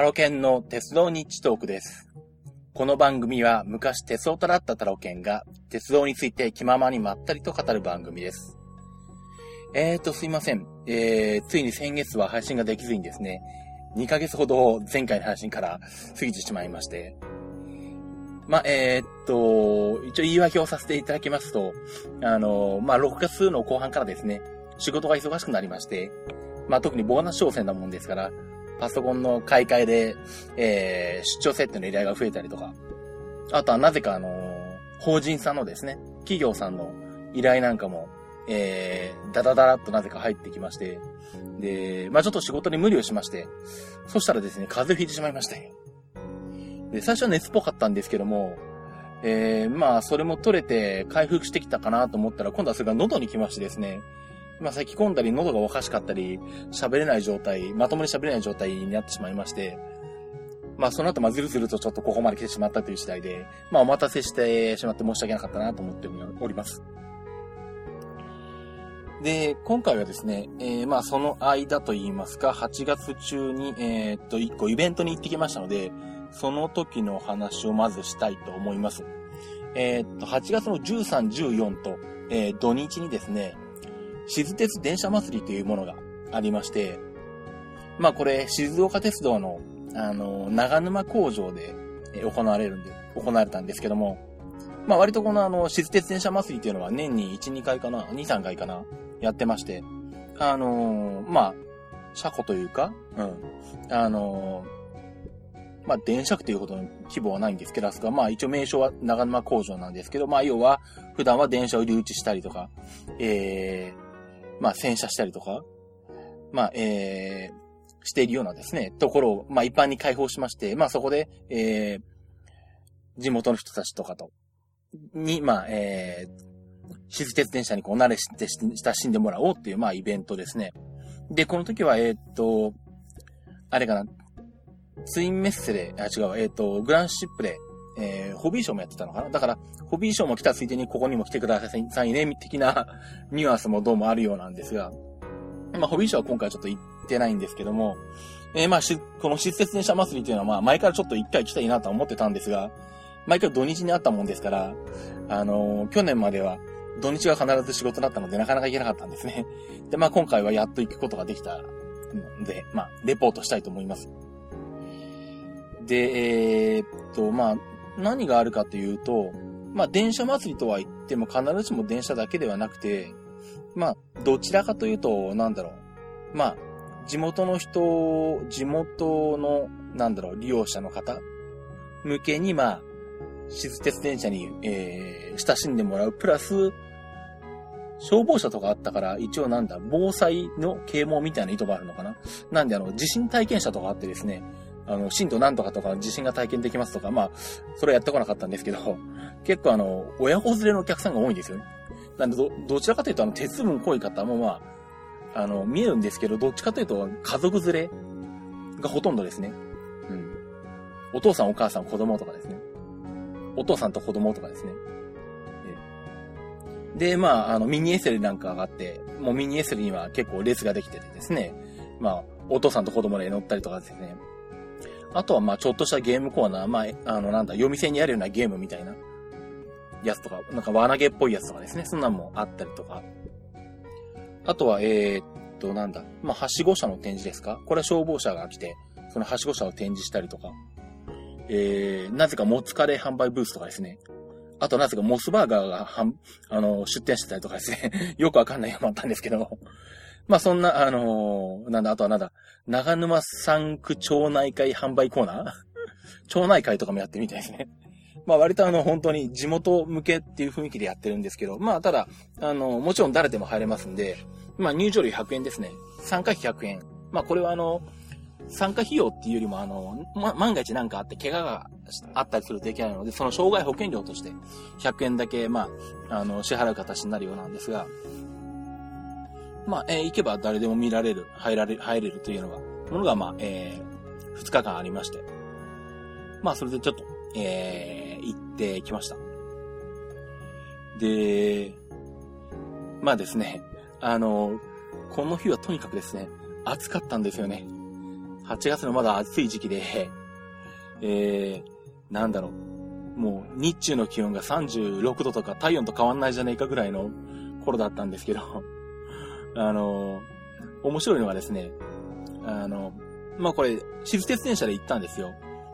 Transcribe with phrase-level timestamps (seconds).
[0.00, 2.08] タロケンの鉄道日トークです。
[2.72, 8.56] この番組は昔鉄オタだったタロケンが鉄道について気ままにまったりと語る番組です。
[9.74, 10.66] えーと、すいません。
[10.86, 13.42] えー、ついに先月は配信ができずにですね、
[13.98, 15.78] 2ヶ月ほど前回の配信から
[16.18, 17.14] 過ぎてしまいまして、
[18.48, 21.74] まえー、っと、一応言い訳をさせていただきますと、
[22.22, 24.40] あの、まあ、6月の後半からですね、
[24.78, 26.10] 仕事が忙しくなりまして、
[26.70, 28.30] まあ、特にボーナス商戦なもんですから、
[28.80, 30.16] パソコンの買い替えで、
[30.56, 32.72] えー、出張設定の依頼が増えたりとか、
[33.52, 36.92] あとはなぜかあのー、法人さんのですね、企業さんの
[37.34, 38.08] 依頼なんかも、
[38.48, 40.98] えー、ダダダラっとなぜか入ってきまして、
[41.60, 43.46] で、まあちょっと仕事に無理をしまして、
[44.06, 45.70] そしたらですね、風邪をひいてしまいましたよ。
[46.90, 48.56] で、最初は熱っぽかったんですけども、
[49.22, 54.00] えー、まあそれも取れて回復してきたかなと思ったら、今度はそれが喉に来ましてですね、
[54.60, 56.38] まあ、咳込んだり喉がおかしかったり、
[56.70, 59.78] 喋れない状態、まともに喋れない状態になってしまいまして、
[60.76, 66.08] まあ、その後、まあ、ずるずるとちょっとここまで来てしまったという次第で、まあ、お待たせしてしまって申し訳なかったなと思って
[66.40, 66.82] おります。
[69.22, 75.92] で、今回はですね、えー、まあ、その間と言いますか、8月中に、えー、っと、1個イベントに行ってきましたので、
[76.30, 79.04] その時の話をまずしたいと思います。
[79.74, 81.98] えー、っと、8月の13、14と、
[82.30, 83.56] えー、土日にですね、
[84.30, 85.96] 静鉄電車祭りというものが
[86.30, 87.00] ありまして、
[87.98, 89.60] まあこれ、静岡鉄道の、
[89.94, 91.74] あの、長沼工場で
[92.22, 94.18] 行われるんで、行われたんですけども、
[94.86, 98.84] まあ割とこのあの、静鉄電車祭りっていうのは年に1、2回かな、2、3回かな、
[99.20, 99.82] やってまして、
[100.38, 101.54] あのー、まあ、
[102.14, 110.80] 車庫というか、うん、あのー、まあ、電車区というほどの規模はないんですけど、まあ、一応名称は長沼工場なんですけど、まあ、要は、
[111.16, 112.70] 普段は電車を留置したりとか、
[113.18, 114.09] えー、
[114.60, 115.62] まあ、洗車したりとか、
[116.52, 122.00] まあ、えー、しているようなですね、ところを、まあ、一般に開放しまして、まあ、そこで、えー、
[123.18, 124.30] 地元の人たちとかと、
[125.14, 126.50] に、まあ、えー、
[127.08, 130.72] 静鉄電車にこう慣れして親しんでもらおうっていう、まあ、イベントですね。
[131.30, 132.72] で、この時は、えー、っと、
[133.70, 134.04] あれかな、
[135.06, 137.56] ツインメッセで、あ、違う、えー、っと、グランシップで、
[138.00, 139.30] えー、ホビーショーもやってたのかな？
[139.30, 142.86] だから、ホビーショーも来たついでにここにも来てくださいね、的な
[143.30, 144.92] ニュアンスもどうもあるようなんですが、
[145.72, 147.96] まあ、ホビーショーは今回ちょっと行ってないんですけども、
[148.54, 152.70] えー、まあ、し、この施設電車祭りっていうのは、まあ、前からちょっと一回来たいなとは思ってたんですが、
[153.26, 154.74] 毎回土日にあったもんですから、
[155.28, 156.58] あのー、去年までは
[157.00, 159.46] 土日が必ず仕事だったのでなかなか行けなかったんですね。
[159.90, 164.08] で、まあ今回はやっと行くことができたので、まあ、レポートしたいと思います。
[165.86, 167.56] で、えー、っと、まあ、
[167.98, 169.32] 何があるかというと、
[169.74, 173.14] まあ、電車祭りとは言っても必ずしも電車だけではなくて、
[173.74, 176.36] まあ、どちらかというと、なんだろう。
[176.36, 176.56] まあ、
[177.06, 181.20] 地元の人、地元の、なんだろう、利用者の方
[182.04, 182.82] 向けに、まあ、
[183.48, 186.12] 静鉄電車に、えー、親しんでもらう。
[186.12, 186.72] プラス、
[187.98, 192.16] 消防車とかあったから、一応なんだ、防災の啓蒙みたいな意図があるのかな
[192.50, 194.42] なんであの、地震体験者とかあってですね、
[194.90, 197.30] あの、震度何とかとか地震が体験できますとか、まあ、
[197.76, 198.98] それはやってこなかったんですけど、
[199.44, 201.64] 結構あの、親子連れのお客さんが多いんですよね。
[202.18, 204.60] なんでど、どちらかというと、あの、鉄分濃い方もま
[205.34, 207.90] あ、あの、見えるんですけど、どっちかというと、家族連れ
[208.80, 209.52] がほとんどですね。
[210.08, 210.30] うん。
[211.14, 212.58] お父さん、お母さん、子供とかですね。
[213.56, 214.72] お父さんと子供とかですね。
[216.96, 221.54] で、まあ、あの、ミニエステルなんか上がって、もうミニエステルには結構列ができててですね。
[222.00, 224.16] まあ、お父さんと子供で乗ったりとかですね。
[225.12, 228.94] あとは、まあ、ちょっとしたゲームコーナー、まあ、あの、なんだ、夜店にあるようなゲームみたいな
[230.04, 231.84] やつとか、なんか輪投げっぽいやつとかですね。
[231.84, 233.02] そんなんもあったりとか。
[234.46, 235.24] あとは、えー、っ
[235.58, 237.60] と、なんだ、まあ、はしご車の展示ですか？
[237.66, 238.76] これは消防車が来て、
[239.12, 240.52] そのはしご車を展示したりとか。
[241.48, 243.98] えー、なぜかモツカレー販売ブースとかですね。
[244.60, 246.14] あとなぜかモスバーガーが、はん、
[246.48, 248.14] あの、出店してたりとかですね。
[248.18, 249.58] よくわかんない山あったんですけど。
[250.30, 252.30] まあそんな、あのー、なんだ、あとはなんだ、
[252.68, 255.46] 長沼産区町内会販売コーナー？
[256.30, 257.68] 町内会とかもやってみたいですね。
[258.26, 262.06] まあ割とあの本当に地元向けっていう雰囲気でやってるんですけど、まあただ、
[262.40, 264.18] あの、もちろん誰でも入れますんで、
[264.56, 265.72] まあ入場料100円ですね。
[266.00, 266.82] 参加費100円。
[267.10, 267.82] まあこれはあの、
[268.48, 271.70] 参加費用っていうよりもあの、ま、万が一なんかあって怪我が
[272.14, 274.30] あったりするといけないので、その障害保険料として
[274.78, 275.68] 100円だけ、ま
[276.08, 277.86] あ、あの、支払う形になるようなんですが、
[279.66, 285.22] まあ、えー、行けば誰でも見られる、入られ、入れるというのが、ものが、まあ、えー、2日間ありまして。
[286.42, 287.04] まあ、それでちょっと、
[287.36, 289.16] えー、行ってきました。
[290.98, 291.74] で、
[293.02, 293.62] まあですね、
[294.00, 294.60] あの、
[295.10, 296.28] この日はとにかくですね、
[296.64, 297.66] 暑かったんですよね。
[298.44, 300.10] 8月のまだ暑い時期で、
[301.00, 303.20] えー、なんだろう。
[303.20, 307.10] もう、日中の気温が36度とか体温と変わんないじゃねえかぐらいの
[307.64, 308.40] 頃だったんですけど、
[309.54, 310.22] あの、
[310.82, 311.72] 面白いのはですね、
[312.44, 312.92] あの、
[313.38, 315.32] まあ、これ、静鉄電車で行ったんですよ。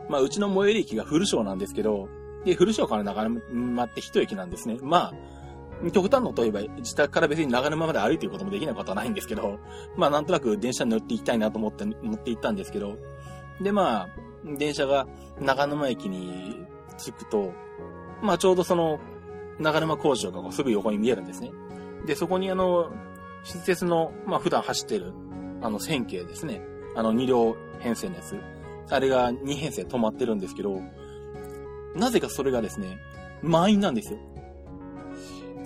[0.09, 2.07] まあ、うちの最寄り駅が古庄なんですけど、
[2.45, 4.77] で、古庄から長沼って一駅なんですね。
[4.81, 5.13] ま
[5.85, 9.59] あ、極端のといえば、自宅から別に長沼まで歩いていくこともできないことはないんですけど、
[9.95, 12.97] まあ、なんとなく電車に乗っていきたいなと思って、乗って行ったんですけど、
[13.61, 14.09] で、まあ、
[14.57, 15.07] 電車が
[15.39, 16.65] 長沼駅に
[16.97, 17.53] 着くと、
[18.21, 18.99] まあ、ちょうどその、
[19.59, 21.51] 長沼工場がすぐ横に見えるんですね。
[22.05, 22.91] で、そこにあの、
[23.47, 25.13] 施設の、まあ、普段走ってる、
[25.61, 26.61] あの、線形ですね。
[26.95, 28.37] あの、2両編成のやつ。
[28.89, 30.81] あれが2編成止まってるんですけど、
[31.95, 32.97] なぜかそれがですね、
[33.41, 34.19] 満員なんですよ。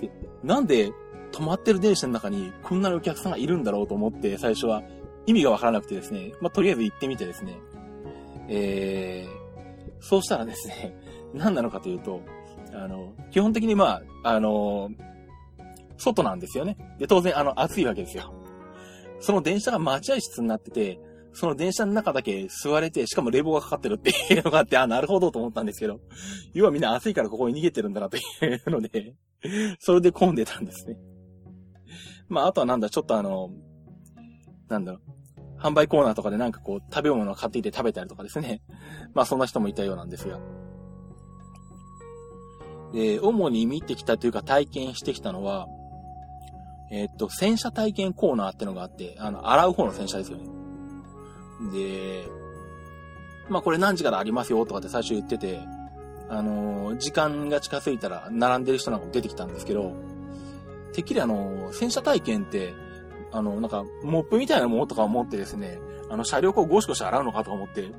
[0.00, 0.10] で、
[0.44, 0.92] なんで
[1.32, 4.82] 止まってる電車の中にこんなにお客さんがいるんだろうと思って最初は
[5.26, 7.58] 意味がわからなくてですね、まあ、とりあえず行ってみてですね、
[8.48, 10.96] えー、そうしたらですね、
[11.34, 12.20] 何なのかというと、
[12.74, 14.90] あの、基本的にまあ、あの、
[16.02, 16.76] 外なんですよね。
[16.98, 18.34] で、当然あの、暑いわけですよ。
[19.20, 21.00] その電車が待合室になってて、
[21.32, 26.00] その電車の中だけ座れて、しかも冷房がかかってるっていうのがあって、あ、なるほどと思ったんですけど、
[26.52, 29.14] 要はみんな暑いからここに逃げてるんだなというので、
[29.78, 30.96] それで混んでたんですね。
[32.28, 33.50] まあ、あとはなんだ、ちょっとあの、
[34.68, 38.60] なんだろう、販売コーナーとかでなんかこう、食べ物を買っていて食べたりとかですね。
[39.14, 40.40] まあ、そんな人もいたようなんですが。
[42.92, 45.66] で、主に見てきたというか体験してきたのは、
[46.94, 50.44] えー、っと、洗車体験コーナーってのがあって、あの、洗う方の洗車ですよね。
[51.72, 52.28] で、
[53.48, 55.60] まあこれ何時からありますよとかって最初言ってて、
[56.28, 59.94] あのー、時間が近づいたら並んでる人なんか出てきたんですけど、
[60.92, 62.74] てっきりあのー、洗車体験って、
[63.32, 65.78] あの、なんか、モップみたいなものとか思ってですね、
[66.10, 67.90] あの、車両こうゴシゴシ洗うのかとか思って、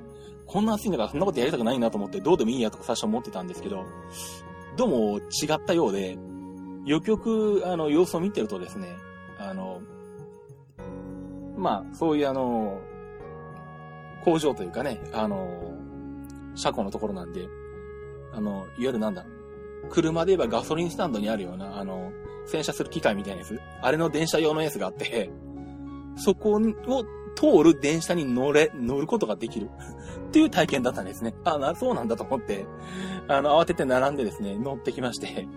[0.45, 3.85] こんな暑いんだからそんなことやりたくないなと思って、どうでもいいやとか最初思ってたんですけど、
[4.77, 6.19] どうも違ったようで、
[6.85, 8.95] よく、あの、様子を見てるとですね、
[9.39, 9.81] あの、
[11.57, 12.81] まあ、そういうあの、
[14.23, 15.73] 工場というかね、あの、
[16.55, 17.47] 車庫のところなんで、
[18.33, 19.25] あの、いわゆるなんだ、
[19.89, 22.11] 車で言えばガソリンスタンドにあるような、あの、
[22.45, 25.29] 洗車する機械みたいなやつ、あれの電車用のやつがあって、
[26.17, 27.03] そこを
[27.35, 29.69] 通る電車に乗れ、乗ることができる
[30.27, 31.33] っていう体験だったんですね。
[31.43, 32.65] あ、な、そうなんだと思って、
[33.27, 35.47] あの、慌てて並んでですね、乗ってきまして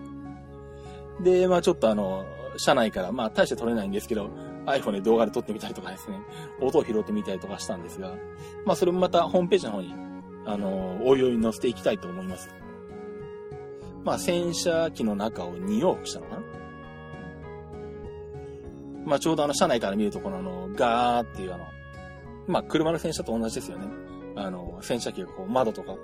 [1.21, 2.25] で、まあちょっとあの、
[2.57, 4.29] 車内から、まあ大して撮れないんですけど、
[4.65, 6.19] iPhone で動画で撮ってみたりとかですね、
[6.61, 8.15] 音を拾ってみたりとかしたんですが、
[8.65, 9.93] まあそれもまたホームページの方に、
[10.45, 12.49] あの、おいおい載せていきたいと思います。
[14.03, 16.41] まあ洗車機の中を2往復したのかな
[19.05, 21.65] まあちょうどあの車内から見るとこのあの、ガーっていうあの、
[22.47, 23.87] まあ車の洗車と同じですよね。
[24.35, 25.95] あの、洗車機がこう窓とか、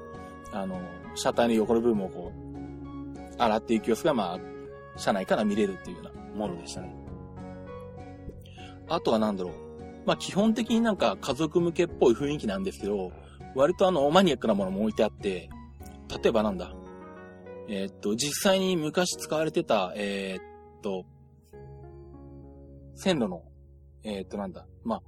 [0.52, 0.82] あの、
[1.16, 4.53] 車体の横の部分をこう、洗っていく様子がまあ、
[4.98, 6.96] 車内から見れるっていうようなものでしたね。
[8.90, 9.54] あとはなんだろう。
[10.06, 13.12] まあ、基本的になんか家族向けっぽい雰囲気なんですけど、
[13.56, 15.50] 割とあの、マニアックなものも置いてあって、
[16.22, 16.74] 例えばなんだ。
[17.70, 21.06] えー、っと、実際に昔使われてた、えー、っと、
[22.96, 23.44] 線路の、
[24.04, 24.68] えー、っとなんだ。
[24.84, 25.02] まあ、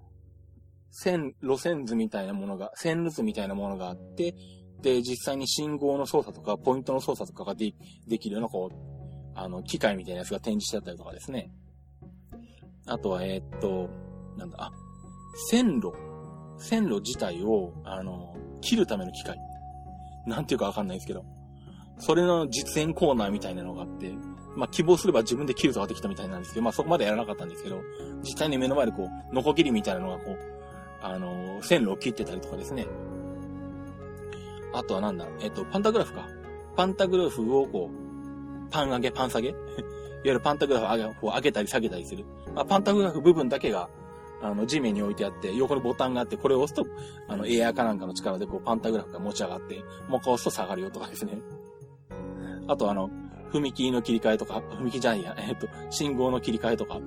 [0.90, 4.36] 線、路線図みたいなものが、線路図みたいなものがあって、
[4.82, 7.74] で、実際に信号の操作とか、ポイントの操作とかがで
[8.08, 8.95] できるような、こう、
[9.36, 11.52] あの、機械みたいなやつが展示してあったりとかですね。
[12.88, 13.90] あとは、えー、っと、
[14.38, 14.72] なんだ、あ、
[15.50, 15.94] 線路。
[16.58, 19.38] 線路自体を、あの、切るための機械。
[20.26, 21.26] なんていうかわかんないですけど。
[22.00, 24.12] それの実演コーナーみたいなのがあって、
[24.56, 27.82] まあ、希望すれば自分で切るとができたみたいなんですけど、まあ、そこまでやらなかったんですけど、
[28.24, 30.38] 実際に目の前でこう、ノコギリみたいなのがこう、
[31.02, 32.86] あの、線路を切ってたりとかですね。
[34.74, 36.28] あとはなんだ、えっと、パンタグラフか。
[36.76, 38.05] パンタグラフをこう、
[38.70, 39.50] パン上げ、パン下げ？
[39.50, 39.58] いわ
[40.24, 42.26] ゆるパンタグラフを上げたり下げたりする。
[42.56, 43.90] まあ、パンタグラフ部分だけが、
[44.42, 46.86] あの、地面に置いてあって、横にボタンがあって、これを押すと、
[47.28, 51.38] あの、エアーかなんかの力でこう、パンタグラフが持ち上がって、もう一回押すと下がるよとかですね。
[52.68, 53.10] あとあの、
[53.52, 57.00] 踏切の切り替えとか、踏切じゃないや、えっと、信号の切り替えとか、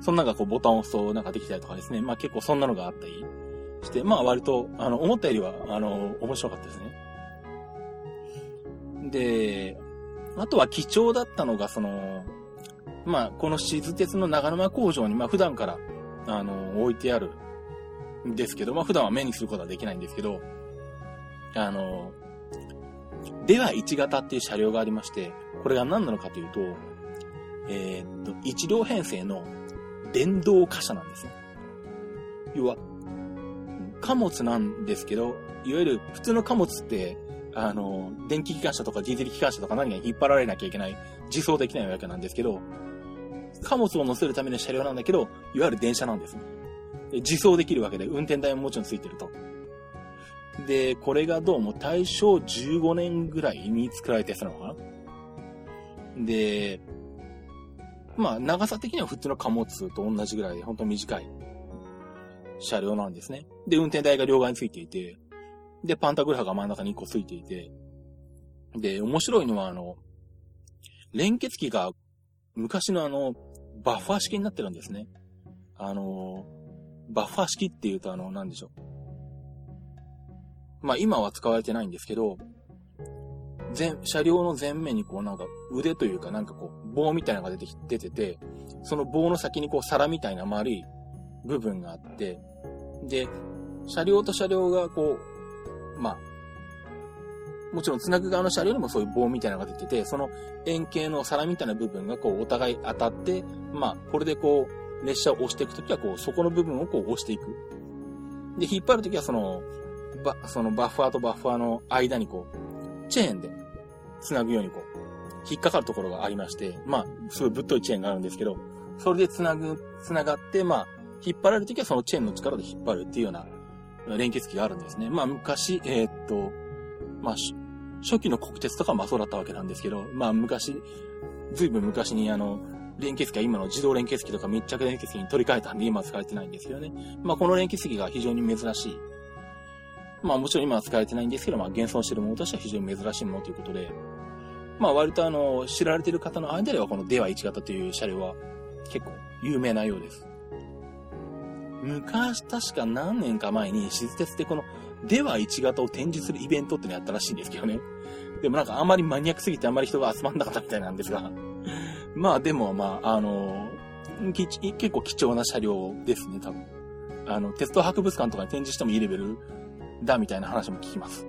[0.00, 2.00] そんなのがこう、ボタンを押すとなんかできたりとかですね。
[2.00, 3.24] まあ結構そんなのがあったり
[3.82, 7.02] して、まあ割と、あの、思ったよりは、あの、面白かったですね。
[9.10, 9.78] で、
[10.36, 12.24] あとは貴重だったのが、その、
[13.04, 15.78] まあ、この静鉄の長沼工場に、まあ、普段から、
[16.26, 17.30] あの、置いてある
[18.26, 20.40] んですけど、まあ、普段は目にすることはできないんですけど、
[21.54, 22.12] あの、
[23.46, 26.60] では1型っていう車両がありまして、これが何なのかというと、
[27.68, 29.44] えー、っと、1両編成の
[30.12, 31.32] 電動貨車なんですね。
[32.54, 32.76] 要は、
[34.00, 37.16] 貨物なんですけど、いわゆる普通の貨物って、
[37.54, 42.60] あの、電気機関車とかディーゼル機関車とか何が引っ張られなきゃいけない、自走できないわけなんですけど、
[43.62, 46.42] 貨物を乗せるための車両なんだけど、いわゆる電車なんですね。
[47.12, 49.30] 自走できるわけで、運転台ももちろんついてると。
[50.66, 54.74] で、これがどうも大正15年ぐらいに作られたやつなのか
[56.16, 56.80] なで、
[58.16, 61.26] まあ、長さ的には普通の貨物と同じぐらいで、ほんと短い
[62.58, 63.46] 車両なんですね。
[63.66, 65.16] で、運転台が両側についていて、
[65.84, 67.70] で、パンタグラフが真ん中に1個ついていて、
[68.76, 69.96] で、面白いのは、あの、
[71.12, 71.90] 連結機が
[72.54, 73.34] 昔のあの、
[73.82, 75.06] バッファー式になってるんですね。
[75.76, 76.46] あの、
[77.10, 80.86] バッファー式って言うとあの、なんでしょう。
[80.86, 82.36] まあ今は使われてないんですけど、
[83.72, 88.38] 全、車両の前面にこうなんか腕というかなんかこう棒みたいなのが出てき、出てて、
[88.82, 90.84] その棒の先にこう皿みたいな丸い
[91.44, 92.38] 部分があって、
[93.08, 93.26] で、
[93.86, 95.31] 車両と車両がこう、
[96.02, 100.28] まあ、もちろん繋ぐ側の車両にもそういう棒みたいなのが出てて、その
[100.66, 107.46] 円形の皿みたいな部分がこうお互い当たって、まあ、これでこう、列車を押していくときはこう、そこの部分をこう押していく。
[108.58, 109.62] で、引っ張るときはその、
[110.24, 113.50] ば、そのバッファーとバッファーの間にこう、チェーンで
[114.20, 115.02] 繋ぐようにこう、
[115.50, 118.56] 引っかかるところがありまして、まあ、すごいぶっといチェーンがあるんですけど、
[118.98, 120.86] それで繋ぐ、繋がって、まあ、
[121.24, 123.46] 引っ張られるときはそのチェーンの力で引っ張るっていうような
[124.08, 125.10] 連結機があるんですね。
[125.10, 126.52] まあ、昔、えー、っと、
[127.22, 127.36] まあ、
[128.02, 130.82] 初期の国鉄とかもそうだったわけなんですけど、まあ昔、
[131.54, 132.60] ずいぶん昔にあの、
[132.98, 136.92] 連結機は今の自動連結機とか密着連結機に取り替えたんで今は使われてないんですけどね。
[137.22, 138.98] まあこの連結機が非常に珍しい。
[140.22, 143.90] まあもちろん今は使われてないんですけど、まあ現存しているものとしては非常に珍しいものということで、
[144.78, 148.34] まあ割とあの、知られている方の間ではこのデワ1型という車両は
[148.90, 150.26] 結構有名なようです。
[151.82, 154.64] 昔確か何年か前に、静鉄でこの
[155.04, 157.80] では1型を展示するイベントってのやったらしいんですけどね。
[158.40, 161.30] でもなんかあんまりマニアックすぎてあんまり人が集まんなかったみたいなんですが。
[162.14, 163.68] まあでもまあ、あの、
[164.32, 164.60] 結
[164.90, 166.64] 構貴重な車両ですね、多分。
[167.26, 169.38] あの、鉄道博物館とかに展示してもいいレベル
[170.04, 171.26] だみたいな話も聞きます。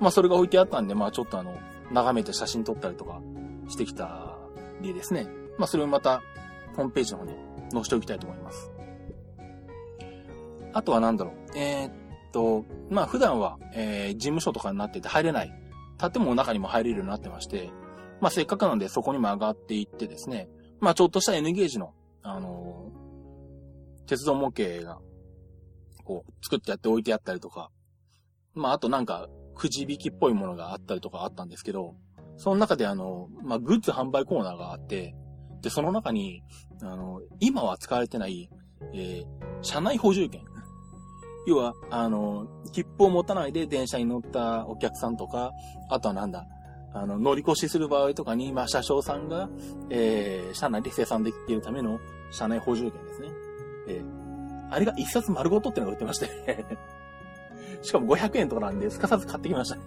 [0.00, 1.56] まあそれが置いてあったんで、まあちょっとあの、
[1.90, 3.20] 眺めて写真撮ったりとか
[3.68, 4.36] してきた
[4.82, 5.26] りですね。
[5.56, 6.22] まあそれをまた、
[6.76, 7.34] ホームページの方に
[7.70, 8.73] 載せておきたいと思います。
[10.74, 11.34] あとは何だろう。
[11.56, 11.92] えー、っ
[12.32, 15.52] と、まあ普段は、えー、事務所とかになってて入れない、
[15.98, 17.70] 建物の中にも入れるようになってまして、
[18.20, 20.48] まあせっかくなんでそこにも上がっていってですね、
[20.80, 24.98] まあちょっとした N ゲージの、あのー、鉄道模型が、
[26.04, 27.70] こう、作ってやって置いてあったりとか、
[28.52, 31.94] まああとなんか、くじ引きっぽいものがあったりとかあったんですけど、
[32.36, 35.14] その中であの、まあグッズ販売コーナーがあって、
[35.60, 36.42] で、その中に、
[36.82, 38.50] あの、今は使われてない、
[38.92, 39.24] えー、
[39.62, 40.42] 車内補充券。
[41.46, 45.52] 要は、あの、切符を持たないで電車に乗ったお客さんとか、
[45.88, 46.46] あとはなんだ、
[46.94, 49.48] あの、乗り越しする場合とかに、まあ、車掌さんが、
[49.90, 51.98] えー、車内で生産できているための
[52.30, 53.28] 車内補充券ですね。
[53.88, 56.64] えー、あれが一冊丸ごとってのが売ってまして
[57.82, 59.78] しかも500円とかなんで、すかさず買ってきました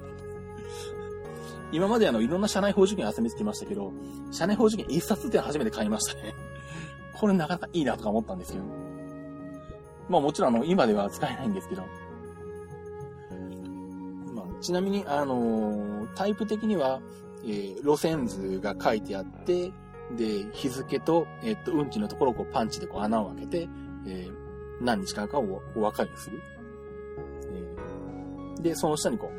[1.72, 3.94] 今まであの、いろんな車内補充券集めてきましたけど、
[4.32, 6.36] 車内補充券一冊って初めて買いましたね
[7.14, 8.87] これなかなかいいなとか思ったんですけど。
[10.10, 11.84] まあもちろんあの、今では使えないんですけど。
[14.34, 17.02] まあ、ちなみに、あの、タイプ的には、
[17.44, 19.72] えー、路線図が書いてあって、
[20.16, 23.70] で、日付と、えっと、運賃のところをこうパンチでこう穴を開けて、
[24.06, 26.42] えー、何日間かをお分かりにする。
[27.52, 29.30] えー、で、その下にこ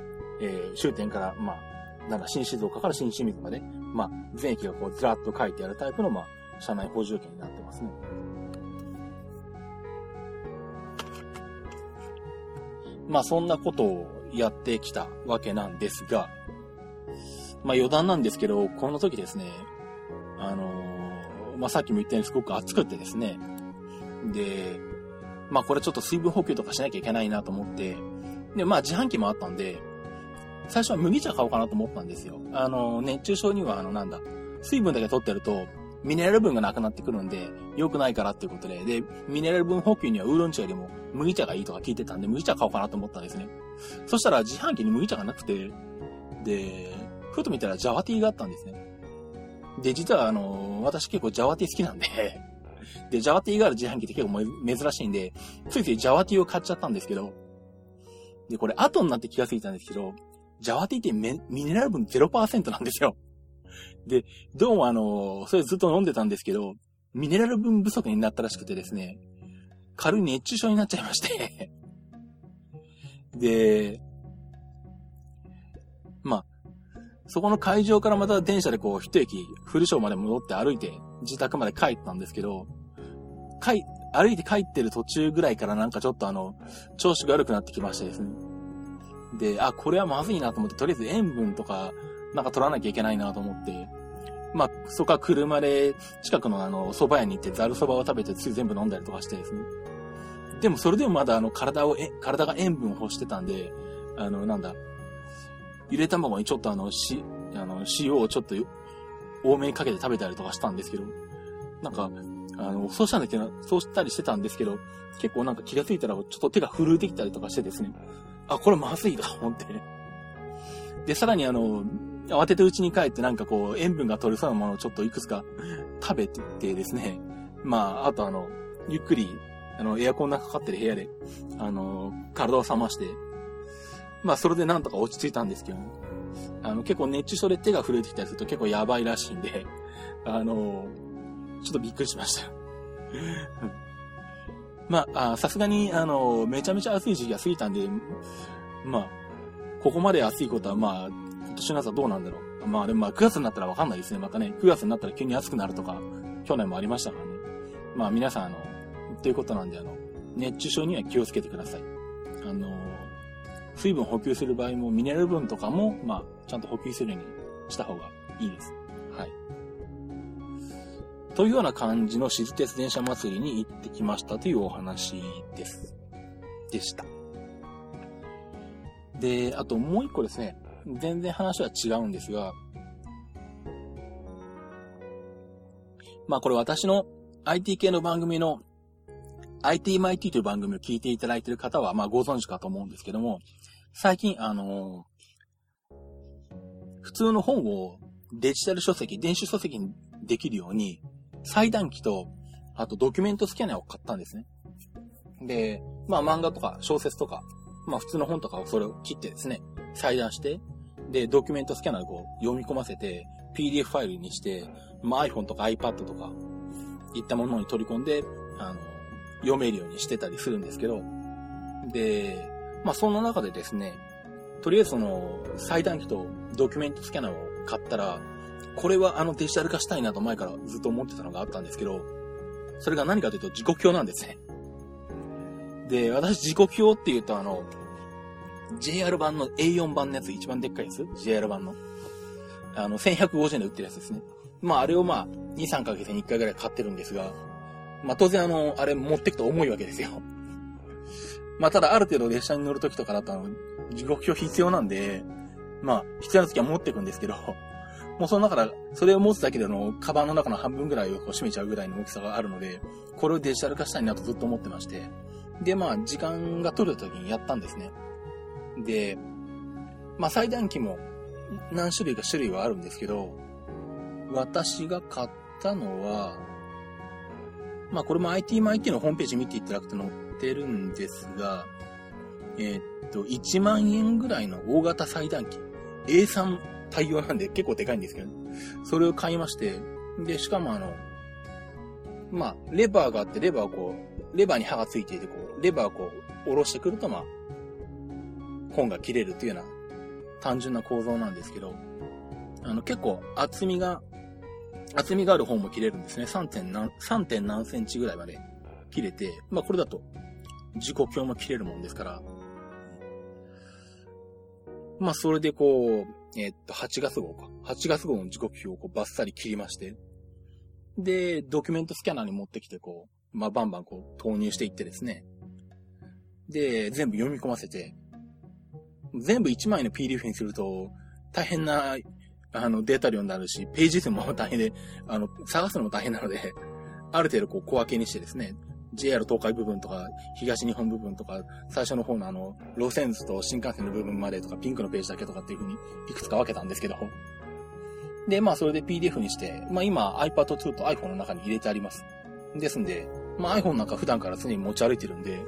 [0.40, 6.26] う、えー、終点から、まあ、なんか新静岡から新清水まで、まあ、全駅がこうずらっと書いてあるタイプの、まあ、
[6.60, 7.90] 車内補充券になってますね。
[13.08, 16.28] まあそんなことをやってきたわけなんですが、
[17.64, 19.44] まあ余談なんですけど、この時ですね、
[20.38, 23.38] あのー、まあさっきも言ったようにすごく暑くてですね、
[24.32, 24.78] で、
[25.50, 27.96] まあこれちょっと水分補給とかしなきゃいけないなと思って、
[28.56, 29.78] で、まあ自販機もあったんで、
[30.68, 32.38] 最初は麦茶買おうかなと思ったんですよ。
[32.52, 34.20] あの、熱中症にはあのなんだ、
[34.62, 35.66] 水分だけ取ってると、
[36.04, 43.48] ミネラル分がなくなってくるんで、良くないからっていうことで、で、ミネラル分補給にはウーロン茶よりも麦茶がいいとか聞いてたんで、麦茶買おうかなと思ったんですね。
[44.06, 45.70] そしたら自販機に麦茶がなくて、
[46.44, 46.92] で、
[47.32, 48.74] ふと見たらジャワティーがあったんですね。
[49.82, 52.06] で、実はあの、私結構ジャワティー好きなんで
[53.10, 55.32] で、ジャワティーがある自販機って結構珍しいんで、
[55.70, 57.32] ついついジャワティーを買っちゃったんですけど、
[58.48, 60.14] で、これ後になって気がついたんですけど、
[60.60, 63.16] ジャワティーってミネラル分0%なんですよ。
[64.08, 64.24] で、
[64.54, 66.74] どうもあの、それずっと飲んでたんですけど、
[67.14, 69.18] ミネラル分不足になったらしくてですね、
[69.96, 71.70] 軽い熱中症になっちゃいまして
[73.34, 74.00] で、
[76.22, 76.44] まあ、
[77.26, 82.66] そこの会場からまた電車でこう、一駅、フルショーまで戻って歩いて、自宅まで帰ったんですけど、
[83.60, 86.54] 帰、歩いて帰ってる途中ぐらいからなんかちょっとあの、
[86.96, 88.30] 調子が悪くなってきましてですね。
[89.38, 91.92] で、あ、これはまずいなと思って、とりあえず塩分とか、
[92.34, 93.88] なんか取らなきゃいけないなと思って、
[94.58, 99.60] まあ、そこは車で近くのあの、蕎麦屋に行ってザル蕎麦を食べてつい全部飲んだりとかしてですね。
[100.60, 103.72] でもそれでもまだあの、体を、え、体が塩分を欲してたんで、
[104.16, 104.74] あの、なんだ、
[105.90, 107.22] ゆで卵にちょっとあの、し、
[107.54, 108.56] あの、塩をちょっと
[109.44, 111.04] 多めにかけて食べたりとかしたんですけど、
[111.80, 112.10] なんか、
[112.58, 114.80] あの、そうしたんだけど、そうしたりしてたんですけど、
[115.20, 117.92] 結構なんか気がついたらちょっと手が震えてきたりとかしてですね、
[118.48, 119.66] あ、これまずいと思って。
[121.06, 121.84] で、さらにあの、
[122.28, 125.44] 慌てて家に帰ってなんかこう、塩分が取れそうなものをちょっといくつか
[126.00, 127.20] 食べててですね、
[127.64, 128.49] まあ、あとあの、
[128.88, 129.28] ゆっくり、
[129.78, 131.08] あの、エアコンがかかってる部屋で、
[131.58, 133.06] あの、体を冷まして、
[134.23, 135.78] まあ、それでなんとか落ち着いたんですけど、
[136.62, 139.66] あの、結構熱中症で手が震えてきたりすると結構やばいらしいんで、
[140.25, 140.87] あの、
[141.62, 142.50] ちょっとびっくりしました。
[144.88, 147.88] まあ、さすがに、あの、めちゃめちゃ暑い時期が過ぎたんで、
[148.85, 149.11] まあ、
[149.82, 151.27] ここまで暑いことは、まあ、
[151.58, 152.66] 年の夏はどうなんだろう？
[152.66, 154.18] まあ、でもまあ、9月になったらわかんないですね。
[154.18, 156.00] またね、9月になったら急に暑くなるとか、
[156.44, 157.32] 去年もありましたからね。
[157.96, 158.56] まあ、皆さん、あの、
[159.22, 159.96] ということなんで、あの、
[160.36, 161.82] 熱中症には気をつけてください。
[162.48, 162.68] あの、
[163.76, 168.10] 水分補給する場合も、ミネラル分とかも、まあ、ちゃんと補給するようにした方が
[168.40, 168.72] いいです。
[169.16, 169.30] はい。
[171.34, 175.22] というような感じの静鉄電車祭りに行ってきましたというお話
[175.56, 175.94] です。
[176.70, 177.04] でした。
[179.20, 180.56] で、あともう一個ですね、
[181.01, 182.53] 全然話は違うんですが、
[186.27, 187.07] まあこれ私の
[187.44, 188.61] IT 系の番組の
[189.62, 193.40] ITMIT という番組を聞いていただいている方はまあご存知かと思うんですけども、
[193.92, 195.07] 最近あの
[197.03, 197.98] 普通の本を
[198.33, 201.01] デジタル書籍、電子書籍にできるように、
[201.42, 202.29] 裁断機と、
[202.77, 204.46] あとドキュメントスキャナーを買ったんですね。
[205.40, 207.42] で、まあ漫画とか小説とか、
[207.87, 209.62] まあ普通の本とかをそれを切ってですね、
[209.94, 210.61] 裁断して、
[211.11, 214.64] で、ドキュメントスキャナーでこう読み込ませて、PDF ファイルにして、
[215.03, 216.31] まあ iPhone とか iPad とか、
[217.14, 218.23] いったものに取り込んで、
[218.59, 218.81] あの、
[219.40, 221.03] 読めるようにしてたりするんですけど、
[221.92, 222.49] で、
[222.85, 223.94] まあその中でですね、
[224.62, 228.21] とりあえずその、裁断機とドキュメントスキャナーを買ったら、
[228.77, 232.01] これはあのデジタル化したいなと前からずっと思ってたのがあったんですけど、
[232.79, 234.38] それが何かというと時刻表なんですね。
[235.88, 237.64] で、私時刻表って言うとあの、
[238.81, 241.74] JR 版の A4 版のやつ、一番でっかいやつ ?JR 版の。
[242.74, 244.20] あの、1150円で売ってるやつですね。
[244.61, 245.26] まあ、あれをまあ、
[245.57, 247.33] 2、3ヶ月に1回ぐらい買ってるんですが、
[248.04, 250.09] まあ、当然あの、あれ持ってくと重いわけですよ。
[251.59, 253.48] まあ、ただある程度列車に乗るときとかだとあの、
[253.92, 255.22] 時刻表必要なんで、
[255.83, 257.35] まあ、必要な時は持ってくんですけど、
[258.18, 262.81] もうその中から、それを持つだけでの、カバンの中の半分ぐらいをこう占めちゃうぐらいの大きさがあるので、
[263.16, 265.09] これをデジタル化したいなとずっと思ってまして。
[265.62, 267.90] で、まあ、時間が取れるときにやったんですね。
[268.84, 269.18] で、
[270.18, 270.98] まあ、裁断機も
[271.72, 273.32] 何種類か種類はあるんですけど、
[274.32, 275.30] 私が買っ
[275.62, 276.36] たのは、
[277.90, 280.10] まあ、これも IT マ IT のホームページ見ていただくと載っ
[280.40, 281.64] てるんですが、
[282.58, 285.58] えー、っと、1万円ぐらいの大型裁断機。
[286.06, 286.58] A3
[286.90, 288.30] 対応なんで結構でかいんですけど、
[288.84, 289.80] それを買いまして、
[290.26, 290.94] で、しかもあの、
[292.30, 293.94] まあ、レバーがあって、レバーをこ
[294.34, 296.10] う、レバーに刃がついていて、こう、レバーをこ
[296.46, 297.24] う、下ろしてくると、まあ、
[298.78, 299.78] 本が切れるというような
[300.40, 301.74] 単純な構造なんですけど、
[302.62, 304.02] あの、結構厚みが、
[304.94, 306.26] 厚みがある本も切れるんですね。
[306.26, 306.46] 3.
[306.46, 307.24] 点何、3.
[307.24, 308.38] 点何センチぐらいまで
[308.90, 310.00] 切れて、まあこれだと
[310.76, 312.22] 時刻表も切れるもんですから、
[315.00, 317.48] まあそれでこう、えっと、8月号か。
[317.64, 319.96] 8月号の時刻表をこうバッサリ切りまして、
[320.96, 325.24] で、ドキュメントスキャナーに持ってきて、こう、まあ、バンバンこう、投入していってですね。
[326.48, 327.94] で、全部読み込ませて、
[329.14, 330.90] 全部1枚の PDF にすると、
[331.33, 331.97] 大変な、
[332.53, 334.73] あの、データ量になるし、ページ数も大変で、
[335.07, 336.55] あの、探すのも大変なので、
[337.12, 338.55] ある程度こう小分けにしてですね、
[338.94, 346.97] JR 東海部分とか、東日本部分とか、最初の方のあの、路線図と新幹線の部分までとか、ピンクのページだけとかっていう風に、いくつか分けたんですけど。
[348.29, 352.05] で、まあ、それで PDF にして、まあ今 iPad 2と iPhone の中に入れてあります。
[352.57, 353.07] ですんで、
[353.38, 355.42] まあ iPhone なんか普段から常に持ち歩いてるんで、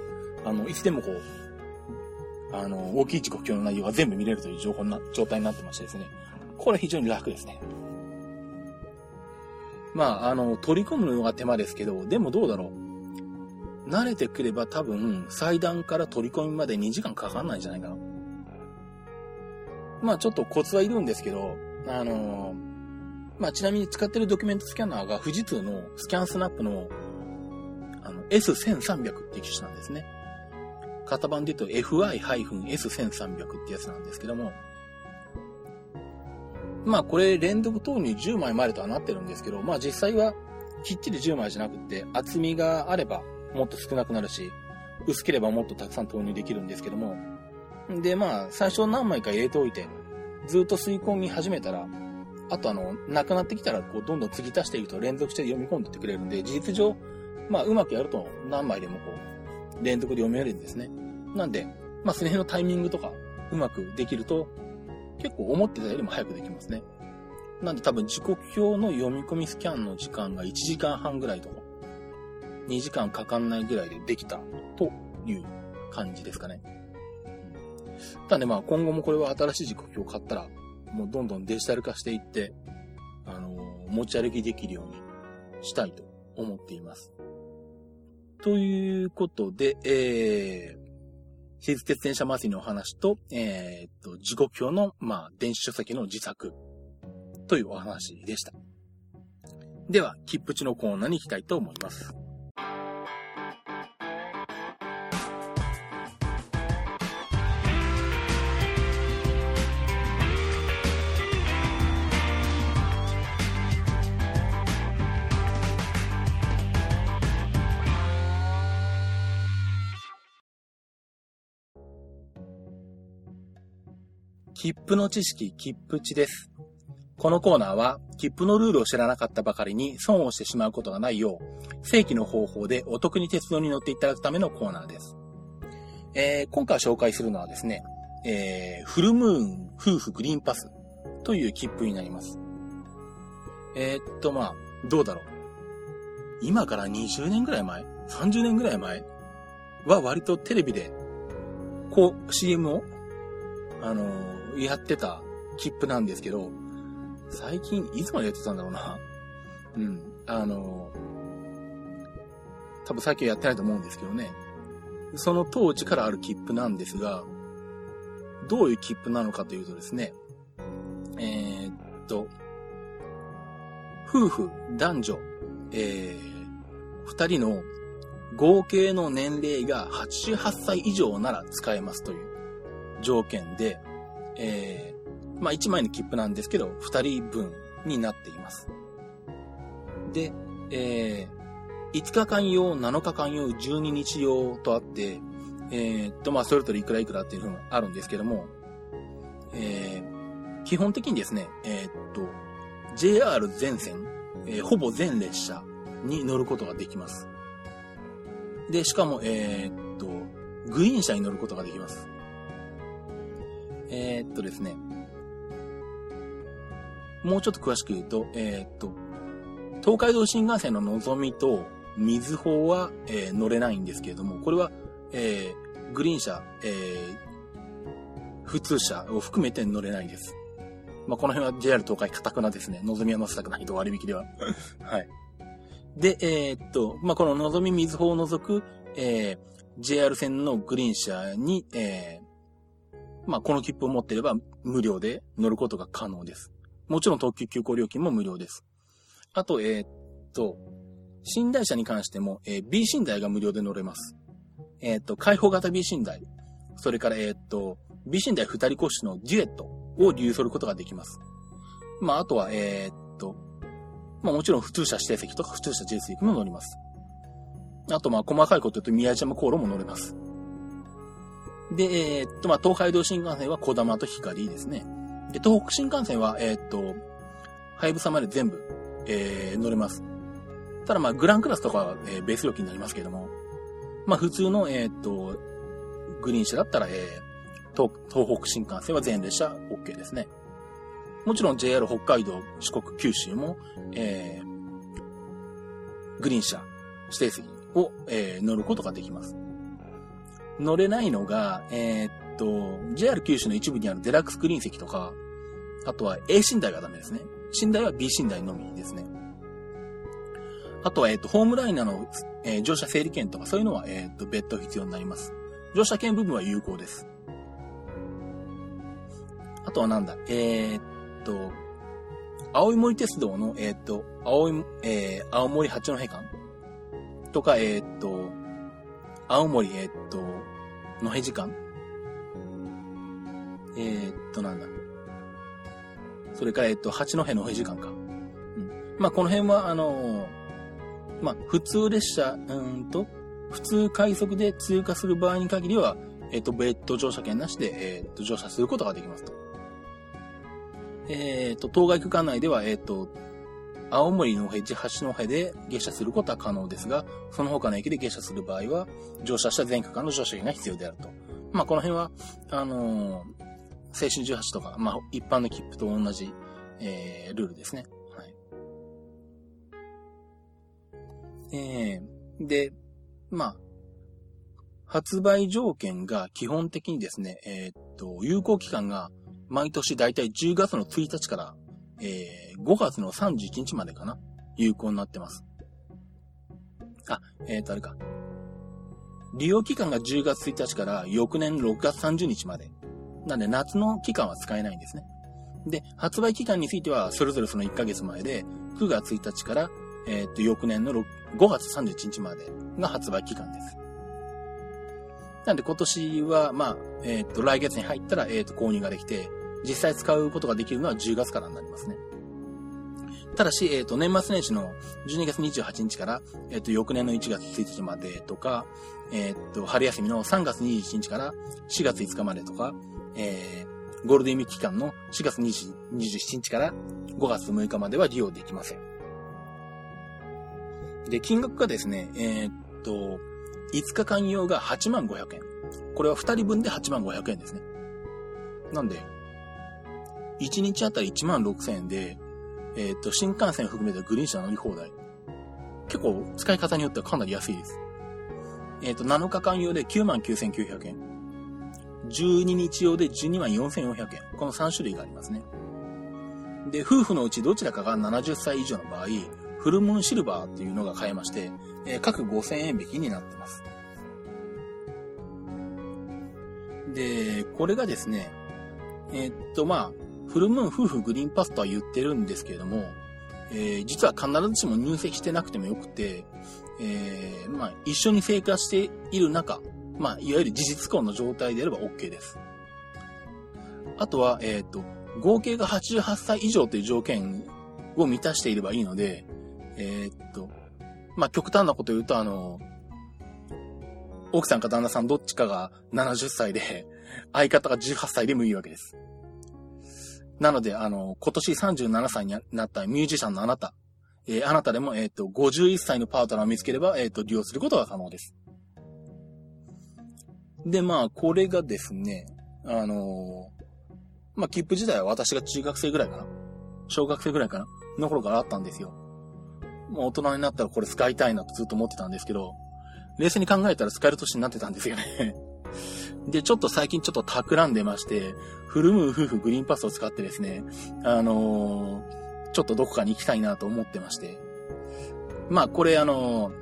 [0.44, 1.20] あの、いつでもこう、
[2.52, 6.06] あの、大きい時刻表の内容が全部見れるという情報な、状態になってましてですね。
[6.58, 7.60] これ非常に楽ですね。
[9.94, 12.70] まあ、あの、取り込むのが手間ですけど、でもどうだろ
[13.86, 13.90] う。
[13.90, 17.96] 慣れてくれば多分、祭壇から取り込みまで2時間かかんないんじゃないかな。
[20.02, 22.54] まあちょっとコツはいるんですけど、あの、
[23.38, 26.88] まあちなみに使ってるドキュメントスキャナーが富士通のスキャンスナップの
[28.02, 30.06] あの S1300 っていう機種なんですね。
[31.10, 34.52] 型番で言うと FI-S1300 ってやつなんですけども、
[36.84, 40.32] まあこれ連続投入10枚までとはなってるんですけど、まあ実際は
[40.84, 43.22] きっちり10枚じゃなくて厚みがあれば
[43.54, 44.50] もっと少なくなるし、
[45.06, 47.16] 薄ければもっとたくさん投入できるんですけども、
[48.02, 49.88] でまあ最初何枚か入れておいて、
[50.46, 51.86] ずっと吸い込み始めたら、
[52.50, 56.96] あとあの、なくなってきたらこうどんどん継ぎ足していくと連続して読み込んでってくれるんで、事実上、
[57.48, 59.30] まあうまくやると何枚でもこう、
[59.82, 60.90] 連続で読めるんですね。
[61.34, 61.66] なんで、
[62.04, 63.12] まあその辺のタイミングとか
[63.50, 64.48] うまくできると、
[65.18, 66.82] 結構思ってたよりも早くできますね。
[67.62, 71.56] なんで多分時刻表の読み込みスキャンの時間が1時間半ぐらいとか、
[72.68, 74.40] 2時間かかんないぐらいでできた
[74.76, 74.90] と
[75.26, 75.44] いう
[75.90, 76.60] 感じですかね。
[78.28, 80.48] ただね、まあ今後もこれは新しい時刻表を買ったら、
[80.92, 82.54] もうどんどんデジタル化していって、
[83.26, 84.96] あのー、持ち歩きできるように
[85.62, 86.02] したいと
[86.36, 87.12] 思っています。
[88.42, 90.90] ということで、えー、
[91.60, 96.54] 私立鉄電車祭りのお話と、えー、っと、時刻表の、まあ、電子書籍の自作
[97.48, 98.52] というお話でした。
[99.90, 102.14] では、切符地のコーナーに行きたいと思います。
[124.60, 126.50] 切符の知識、切符値です。
[127.16, 135.16] このコーナーは、切符のルールを知らなかったばかりに損をしてしまうことがないよう、正規の方法でお得に鉄道に乗っていただくためのコーナーです。
[136.12, 137.82] えー、今回紹介するのはですね、
[138.26, 140.70] えー、フルムーン夫婦グリーンパス
[141.24, 142.38] という切符になります。
[143.74, 144.54] えー、っと、まあ、
[144.90, 145.24] どうだろう。
[146.42, 149.04] 今から20年ぐらい前 ?30 年ぐらい前
[149.86, 150.92] は割とテレビで、
[151.90, 152.82] こう、CM を、
[153.80, 155.22] あのーやってた
[155.56, 156.50] 切符なんですけど、
[157.28, 158.98] 最近、いつまでやってたんだろうな。
[159.76, 160.00] うん。
[160.26, 160.90] あの、
[162.84, 164.30] 多分最近やってないと思うんですけどね。
[165.14, 167.24] その当時からある切符なんですが、
[168.48, 170.12] どういう切符なのかというとですね、
[171.18, 172.26] えー、っと、
[174.08, 175.18] 夫婦、男女、
[175.72, 177.62] えー、二人の
[178.36, 182.26] 合計の年齢が88歳以上なら使えますという
[183.02, 183.78] 条件で、
[184.42, 187.52] えー、まあ、1枚の切符なんですけど、2人分
[187.84, 188.68] になっています。
[190.12, 190.32] で、
[190.70, 195.20] えー、5日間用、7日間用、12日用とあって、
[195.70, 198.46] えー、っと、まあ、それぞれいくらいくらっていうのもあるんですけども、
[199.52, 202.22] えー、基本的にですね、えー、っと、
[202.96, 204.06] JR 全線、
[204.46, 205.62] えー、ほぼ全列車
[206.04, 207.28] に乗ることができます。
[208.70, 210.06] で、しかも、えー、っと、
[210.72, 212.08] グリーン車に乗ることができます。
[213.90, 214.74] えー、っとですね、
[217.22, 218.92] もうちょっと詳しく言うと、えー、っと、
[219.80, 224.70] 東海道新幹線ののぞみと、みずほは、えー、乗れないんですけれども、これは、
[225.12, 230.34] えー、グリーン車、えー、普通車を含めて乗れないです。
[231.06, 232.80] まあ、この辺は JR 東海カタクナですね。
[232.84, 234.24] のぞみは乗せたくないと割引では。
[234.80, 235.08] はい。
[235.96, 238.62] で、えー、っと、まあ、こののぞみみずほを除く、
[238.96, 239.38] えー、
[239.78, 242.19] JR 線のグリーン車に、えー、
[243.26, 246.50] まあ、この切符を持ってれば無料で乗ることが可能です。
[246.88, 248.64] もちろん特急急行料金も無料です。
[249.32, 249.88] あと、えー、っ
[250.32, 250.56] と、
[251.36, 254.16] 寝台車に関しても、えー、B 寝台が無料で乗れます。
[254.80, 256.22] えー、っと、開放型 B 寝台、
[256.76, 259.64] それから、え、っと、B 寝台二人個室のデュエット
[259.98, 261.20] を利用することができます。
[262.00, 263.36] まあ、あとは、えっと、
[264.22, 266.76] まあ、もちろん普通車指定席とか普通車自由席も乗ります。
[267.92, 270.16] あと、まあ、細かいこと言うと宮島航路も乗れます。
[271.72, 274.84] で、えー、っと、まあ、東海道新幹線は小玉と光ですね。
[275.32, 276.94] で、東北新幹線は、えー、っと、
[277.76, 278.62] はやぶさまで全部、
[279.06, 280.02] えー、乗れます。
[280.86, 283.28] ただまあ、グランクラスとかは、えー、ベース料金になりますけども、
[284.06, 285.38] まあ、普通の、え、っと、
[286.22, 290.26] グリーン車だったら、えー、東、東北新幹線は全列車 OK ですね。
[291.24, 293.56] もちろん JR 北海道、四国、九州も、
[293.92, 296.62] えー、グリーン車、
[297.06, 299.36] 指定席を、えー、乗ることができます。
[300.60, 305.12] 乗れないのが、えー、っと、JR 九州の一部にあるデラックスグリーン席とか、
[305.86, 307.20] あとは A 寝台がダメですね。
[307.62, 309.04] 寝台は B 寝台のみですね。
[310.82, 312.08] あとは、えっ、と、ホームライナーの、
[312.44, 315.32] えー乗車整理券とかそういうのは、えっ、と、別途必要になります。
[315.74, 317.06] 乗車券部分は有効です。
[319.66, 320.82] あとはなんだ、えーっ
[321.24, 321.52] と、
[322.52, 326.24] 青い森鉄道の、えーっと、青い、えー、青森八戸間
[327.32, 328.30] とか、えーっと、
[329.32, 330.18] 青森、えっと、
[331.02, 331.54] 野辺時間
[333.76, 334.66] えーっと、なんだ？
[336.34, 337.90] それから、えっと、八戸野辺時間か。
[337.90, 338.96] うん。
[338.98, 343.06] まあ、この辺は、あのーまあ、普通列車、うんと、
[343.52, 345.96] 普通快速で通過する場合に限りは、
[346.32, 349.32] えっ、と、別途乗車券なしで、えっ、と、乗車することができますと。
[351.08, 353.06] えっ、と、当該区間内では、えっ、と、
[353.90, 358.88] 青森の辺、八の辺で下車することは可能ですが、その他の駅で下車する場合は、
[359.24, 361.08] 乗車した全区間の乗車券が必要であると。
[361.52, 362.10] まあ、この辺は、
[362.50, 363.50] あのー
[363.92, 366.32] 青春18とか、まあ、一般の切符と同じ、
[366.80, 367.84] えー、ルールですね。
[368.16, 368.24] は
[371.52, 371.56] い。
[371.56, 372.72] えー、で、
[373.30, 373.56] まあ、
[374.86, 379.10] 発売条件が基本的にですね、えーっと、有効期間が
[379.48, 381.54] 毎年だいたい10月の1日から、
[382.00, 384.18] えー5月の31日までかな？
[384.56, 385.44] 有効になってます。
[387.08, 387.94] あ、えーっと、あれか。
[389.38, 392.70] 利用期間が10月1日から翌年6月30日まで。
[393.26, 395.04] なんで夏の期間は使えないんですね。
[395.66, 398.44] で、発売期間についてはそれぞれその1ヶ月前で、
[398.78, 399.70] 9月1日から、
[400.06, 401.04] えーっと、翌年の6
[401.36, 403.76] 5月31日までが発売期間です。
[405.46, 409.30] なんで今年は、まあ、えっ、と、来月に入ったら、えっ、と、購入ができて、
[409.64, 411.96] 実際使うことができるのは10月からになりますね。
[413.36, 414.72] ただし、えっ、と、年末年始の
[415.06, 418.66] 12月28日から、えっ、と、翌年の1月1日までとか、
[419.12, 421.32] えっ、と、春休みの3月21日から
[421.68, 422.74] 4月5日までとか、
[423.14, 426.72] えー、ゴールデンウィーク期間の4月20 27日から
[427.18, 428.78] 5月6日までは利用できません。
[431.08, 432.50] で、金額がですね、えっ
[432.82, 433.18] と、
[433.72, 435.40] 5日間用が8万500円。
[435.94, 437.62] これは2人分で8万500円ですね。
[438.72, 439.02] なんで、
[440.40, 442.18] 1日あたり1万6000円で、
[442.76, 444.90] えーっと、新幹線含めてグリーン車乗り放題。
[445.88, 447.78] 結構、使い方によってはかなり安いです。
[448.82, 450.96] えーっと、7日間用で9万9900円。
[452.08, 454.38] 12日用で12万4400円。
[454.38, 455.42] この3種類がありますね。
[456.70, 459.06] で、夫婦のうちどちらかが70歳以上の場合、
[459.58, 461.50] フルムーンシルバーっていうのが買えまして、
[461.86, 463.62] えー各5000円引きになってます。
[466.94, 468.30] で、これがですね、
[469.12, 472.84] えーっと、まあ、フルムーン夫婦グリーンパスとは言ってるんですけれども、
[473.50, 476.24] えー実は必ずしも入籍してなくてもよくて、
[476.80, 479.60] えーまあ、一緒に生活している中、
[479.98, 482.38] まあ、いわゆる事実婚の状態であれば OK です。
[483.98, 484.84] あとは、えーっと、
[485.20, 487.44] 合計が88歳以上という条件
[487.96, 489.26] を満たしていればいいので、
[489.76, 490.48] えっと、
[491.16, 492.60] まあ、極端なこと言うと、あの、
[494.32, 496.86] 奥さんか旦那さんどっちかが70歳で、
[497.32, 498.96] 相方が18歳でもいいわけです。
[500.40, 503.74] なので、あの、今年37歳になったミュージシャンのあなた、
[504.26, 508.34] えーあなたでも、えーと、51歳のパートナーを見つければ、えーと、利用することが可能です。
[510.64, 512.26] で、まあ、これがですね、
[512.64, 513.50] あの
[514.34, 516.26] まあ、切符自体は私が中学生ぐらいかな
[516.88, 517.66] 小学生ぐらいかな
[517.98, 518.92] の頃からあったんですよ。
[519.90, 522.52] もう大人になったらこれ使いたいなとずっと思ってたんですけど、
[523.18, 525.34] 冷静に考えたら使える年になってたんですよね。
[526.28, 528.34] で、ちょっと最近ちょっと企んでまして、
[528.66, 530.64] フルムー夫婦グリーンパスを使ってですね、
[531.04, 532.20] あのー
[532.52, 534.36] ちょっとどこかに行きたいなと思ってまして。
[535.50, 536.60] まあ、これあのー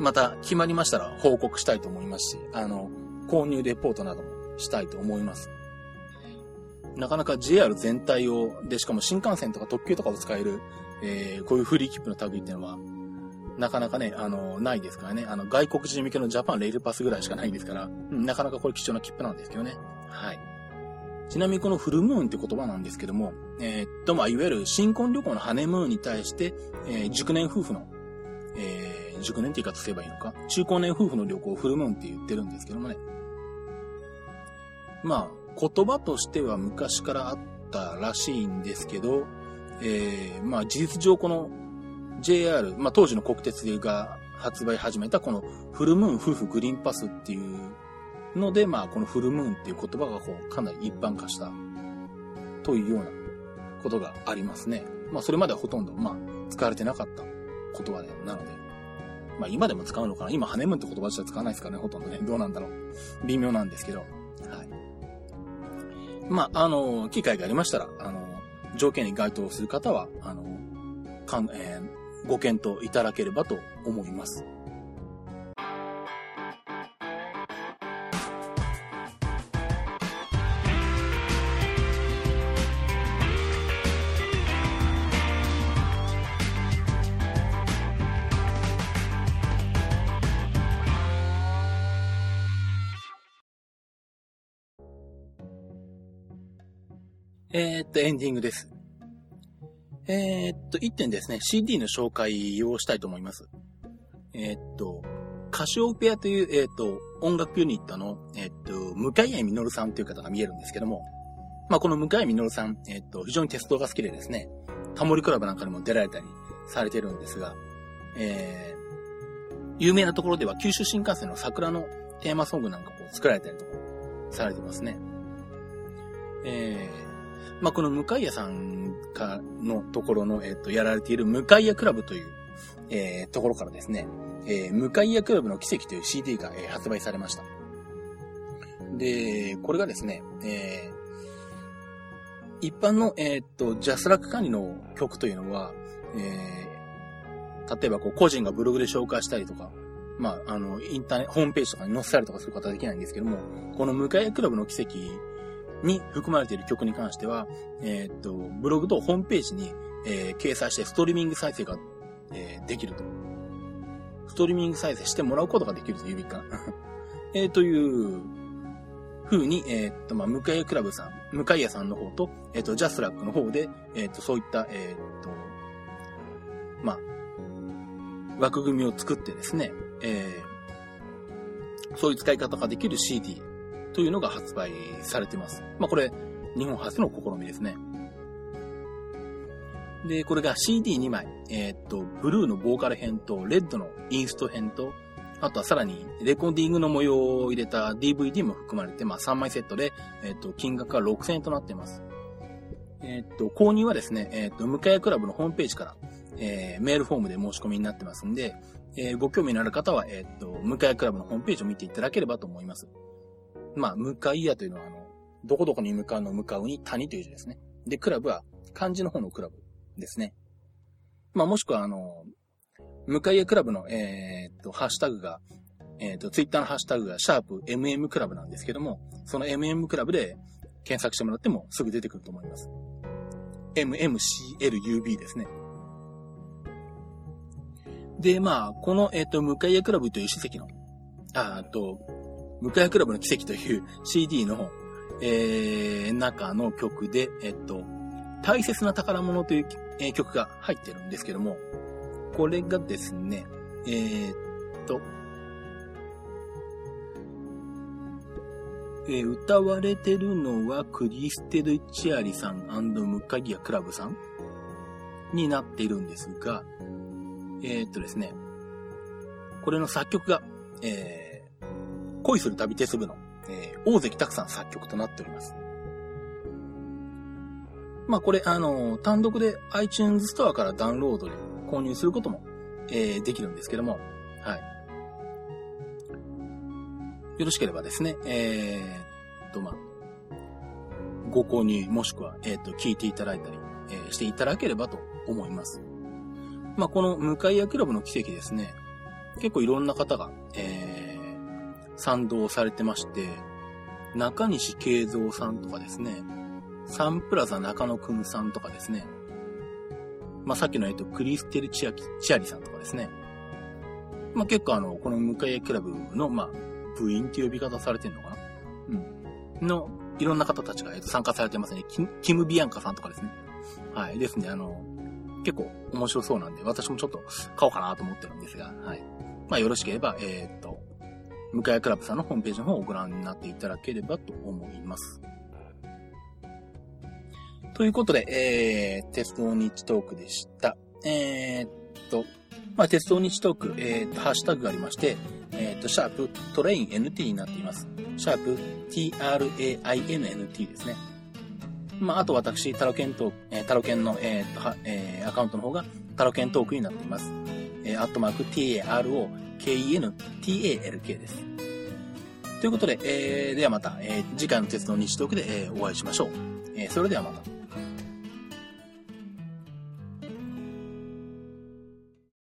[0.00, 2.90] また決まりましたら報告したいと思いますし、あの、
[3.28, 5.50] 購入レポートなどもしたいと思います。
[6.96, 10.60] なかなか JR 全体を、で、しかも新幹線とか特急とかを使える、
[11.02, 12.78] えー、こういうフリー切符の類っていうのは、
[13.60, 15.26] なかなかね、あの、ないですからね。
[15.28, 19.76] あの、外国人向けのジャパンレールパスぐらいしかないですから、うんなかなかこれ貴重な切符なんですけどね。
[20.08, 20.38] はい。
[21.28, 26.54] ちなみにこのフルムーンって言葉なんですけども、えーっと、まあ、いわゆる新婚旅行のハネムーンに対して、
[26.86, 27.86] えー熟年夫婦の、
[28.56, 32.96] えー熟年って言い方すればいいのか、中高年夫婦の旅行をフルムーンって言ってるんですけどもね。
[35.04, 37.38] まあ、言葉としては昔からあっ
[37.70, 39.26] たらしいんですけど、
[39.82, 41.50] えー、まあ事実上この
[42.20, 47.70] JR、まあ当時の国鉄が発売始めたこのフルムーン夫婦グリーンパスっていう
[48.36, 51.50] ので、まあこのフルムーンっていう言葉がこうかなり一般化した
[52.62, 53.10] というような
[53.82, 54.84] ことがありますね。
[55.12, 56.16] まあそれまではほとんどまあ
[56.50, 58.50] 使われてなかった言葉でなので、
[59.38, 60.30] まあ今でも使うのかな？
[60.30, 62.18] 今ハネムーンって言葉自体使わないですからね、ほとんどね。
[62.22, 62.70] どうなんだろう。
[63.26, 64.00] 微妙なんですけど。
[64.00, 64.08] はい。
[66.28, 68.20] まあ、あの、機会がありましたら、あの、
[68.76, 70.44] 条件に該当する方は、あの、
[71.26, 74.44] かん、えーご検討いただければと思います。
[97.52, 98.79] えー、っと、エンディングです。
[100.06, 103.48] えー、っと、1点ですね、CD の紹介をしたいと思います。
[104.32, 105.02] えー、っと、
[105.50, 111.02] カシオペアという、えっと、音楽ユニットの、えっと、向井みのるさんという方が見えるんですけども、
[111.68, 114.48] まあ、この向井みのるさん、えっと、非常に鉄道が好きでですね、
[114.94, 116.24] タモリクラブなんかにも出られたり
[116.68, 117.54] されてるんですが、
[118.16, 121.86] えー、有名なところでは九州新幹線の桜の
[122.20, 123.70] テーマソングなんかこう作られたりとか
[124.30, 124.98] されてますね。
[126.44, 127.09] えー、
[127.60, 132.26] まあ、この向谷さんかのところの、えっ、と、やられている向谷クラブという、
[132.88, 134.06] えー、ところからですね、
[134.46, 137.42] えー、向谷クラブの奇跡という CD が、えー、発売されました。
[138.96, 145.72] で、これがですね、えー、一般の、えっ、と、ジャスラック管理の曲というのは、
[146.16, 149.70] えー、例えばこう、個人がブログで紹介したりとか、
[150.18, 153.38] まあ、あの、インターネット、ホームページとかに載せたりとかすることはできないんですけども、
[153.76, 154.98] この向谷クラブの奇跡
[155.82, 157.46] に含まれている曲に関しては、
[157.82, 159.72] えー、っと、ブログとホームページに、
[160.06, 161.78] えー、掲載してストリーミング再生が、
[162.32, 163.04] えー、できると。
[164.28, 166.42] ストリーミング再生してもらうことができるという意味か。
[167.34, 168.20] えー、という
[169.30, 175.30] 風に、えー、っと、まあ、向井クラブさん、向井屋さんの方と、えー、っと、ジャスラックの方で、えー、っと、そういった、えっと、
[176.82, 176.98] まあ、
[178.38, 183.42] 枠組みを作ってですね、えー、そういう使い方ができる CD
[183.92, 184.72] というのが発売
[185.02, 185.62] されています。
[185.78, 186.10] まあこれ、
[186.56, 187.76] 日本初の試みですね。
[190.06, 194.92] で、これが CD2 枚、えー、っと、ブルーのボーカル編と、レッドのインスト編と、
[195.40, 202.02] あとはさらに、レコーディングの模様を入れた DVD も含まれて、まあ3枚セットで、えー、っと、金額は6000円となっています。
[203.02, 205.96] えー、っと、購入はですね、えっと、向井クラブのホームページから、
[206.38, 208.54] えー、メールフォームで申し込みになってますんで、
[208.96, 212.88] えー、ご興味のある方は、えっと、向井クラブのホームページを見ていただければと思います。
[213.76, 214.96] まあ、向かい屋というのは、あの、
[215.44, 217.58] どこどこに向かうの向かうに谷という字ですね。
[217.86, 218.42] で、クラブは
[218.74, 219.56] 漢字の方のクラブ
[219.98, 220.34] ですね。
[221.32, 222.24] まあ、もしくは、あの、
[223.06, 225.40] 向かい屋クラブの、えー、っと、ハッシュタグが、
[225.98, 230.36] えー、っと、ツイッターのハッシュタグが、シャープ MM クラブなんですけども、その MM クラブで
[230.84, 232.68] 検索してもらってもすぐ出てくると思います。
[233.74, 235.46] MMCLUB ですね。
[238.18, 240.68] で、まあ、この、えっ、と、向かい屋クラブという史跡の、
[241.34, 241.98] あと、
[242.60, 244.70] 向井クラブの奇跡という CD の、
[245.22, 247.84] えー、中の曲で、えっと、
[248.42, 249.68] 大切な宝物という、
[249.98, 251.56] えー、曲が入ってるんですけども、
[252.36, 253.46] これがですね、
[253.86, 254.34] えー、っ
[254.86, 255.00] と、
[259.08, 264.16] えー、歌われてるのはクリステル・チアリさん向谷クラブさん
[265.32, 266.62] になっているんですが、
[267.62, 268.34] えー、っとですね、
[269.64, 270.42] これの作曲が、
[270.82, 271.29] えー
[272.22, 273.16] 恋する旅鉄部の、
[273.48, 275.54] えー、大関拓さん作曲となっております。
[278.06, 281.32] まあこれ、あの、単独で iTunes ストアからダウンロードで
[281.70, 282.42] 購入することも、
[282.88, 283.98] えー、できるんですけども、
[284.42, 284.60] はい。
[287.38, 289.74] よろしければですね、えー、と、まあ、
[291.30, 293.58] ご購入もしくは、えっ、と、聞いていただいたり、
[293.90, 295.80] えー、していただければと思います。
[296.76, 298.72] まあ、この向井屋クラブの奇跡ですね、
[299.36, 300.89] 結構いろんな方が、えー、
[302.00, 303.28] 賛同されてまして、
[304.14, 306.22] 中西慶三さんとかですね、
[306.86, 309.06] サンプラザ中野くんさんとかですね、
[310.44, 313.10] まあ、さっきのえっと、クリステルチアキ、チアリさんとかですね。
[314.34, 316.48] まあ、結構あの、この向井クラブの、まあ、
[316.98, 318.36] 部員って呼び方されてんのかな
[319.60, 319.66] うん。
[319.66, 321.84] の、いろんな方たちが、えっと、参加されてますね。
[321.86, 323.30] キキム・ビアンカさんとかですね。
[323.94, 324.18] はい。
[324.18, 324.82] ですね、あの、
[325.44, 327.18] 結構面白そうなんで、私もちょっと
[327.56, 329.02] 買おうかなと思ってるんですが、はい。
[329.50, 330.79] まあ、よろしければ、えー、っと、
[331.52, 335.20] 向井クラブさんのホームページの方をご覧になっていただければと思います。
[337.74, 340.76] ということで、えー、鉄道日トークでした。
[341.04, 341.70] えー、っ
[342.10, 342.24] と、
[342.76, 345.16] まあ、鉄道日トーク、えー、っと、ハッシュタグがありまして、
[345.52, 347.88] えー、っと、シャープトレイン NT になっています。
[348.16, 348.58] シャープ
[348.90, 350.94] TRAINNT ですね。
[352.00, 355.84] まあ、あと私、タロケントーク、えー、タロケンの、えー、っと、えー、アカウントの方が
[356.16, 357.30] タロケントークになっています。
[357.84, 361.42] えー、アットマーク TARO KENTALK です。
[362.60, 366.28] ということで、えー、ではまた、えー、次回の鉄の日トークで、えー、お会いしましょう。
[366.76, 367.59] えー、それではまた。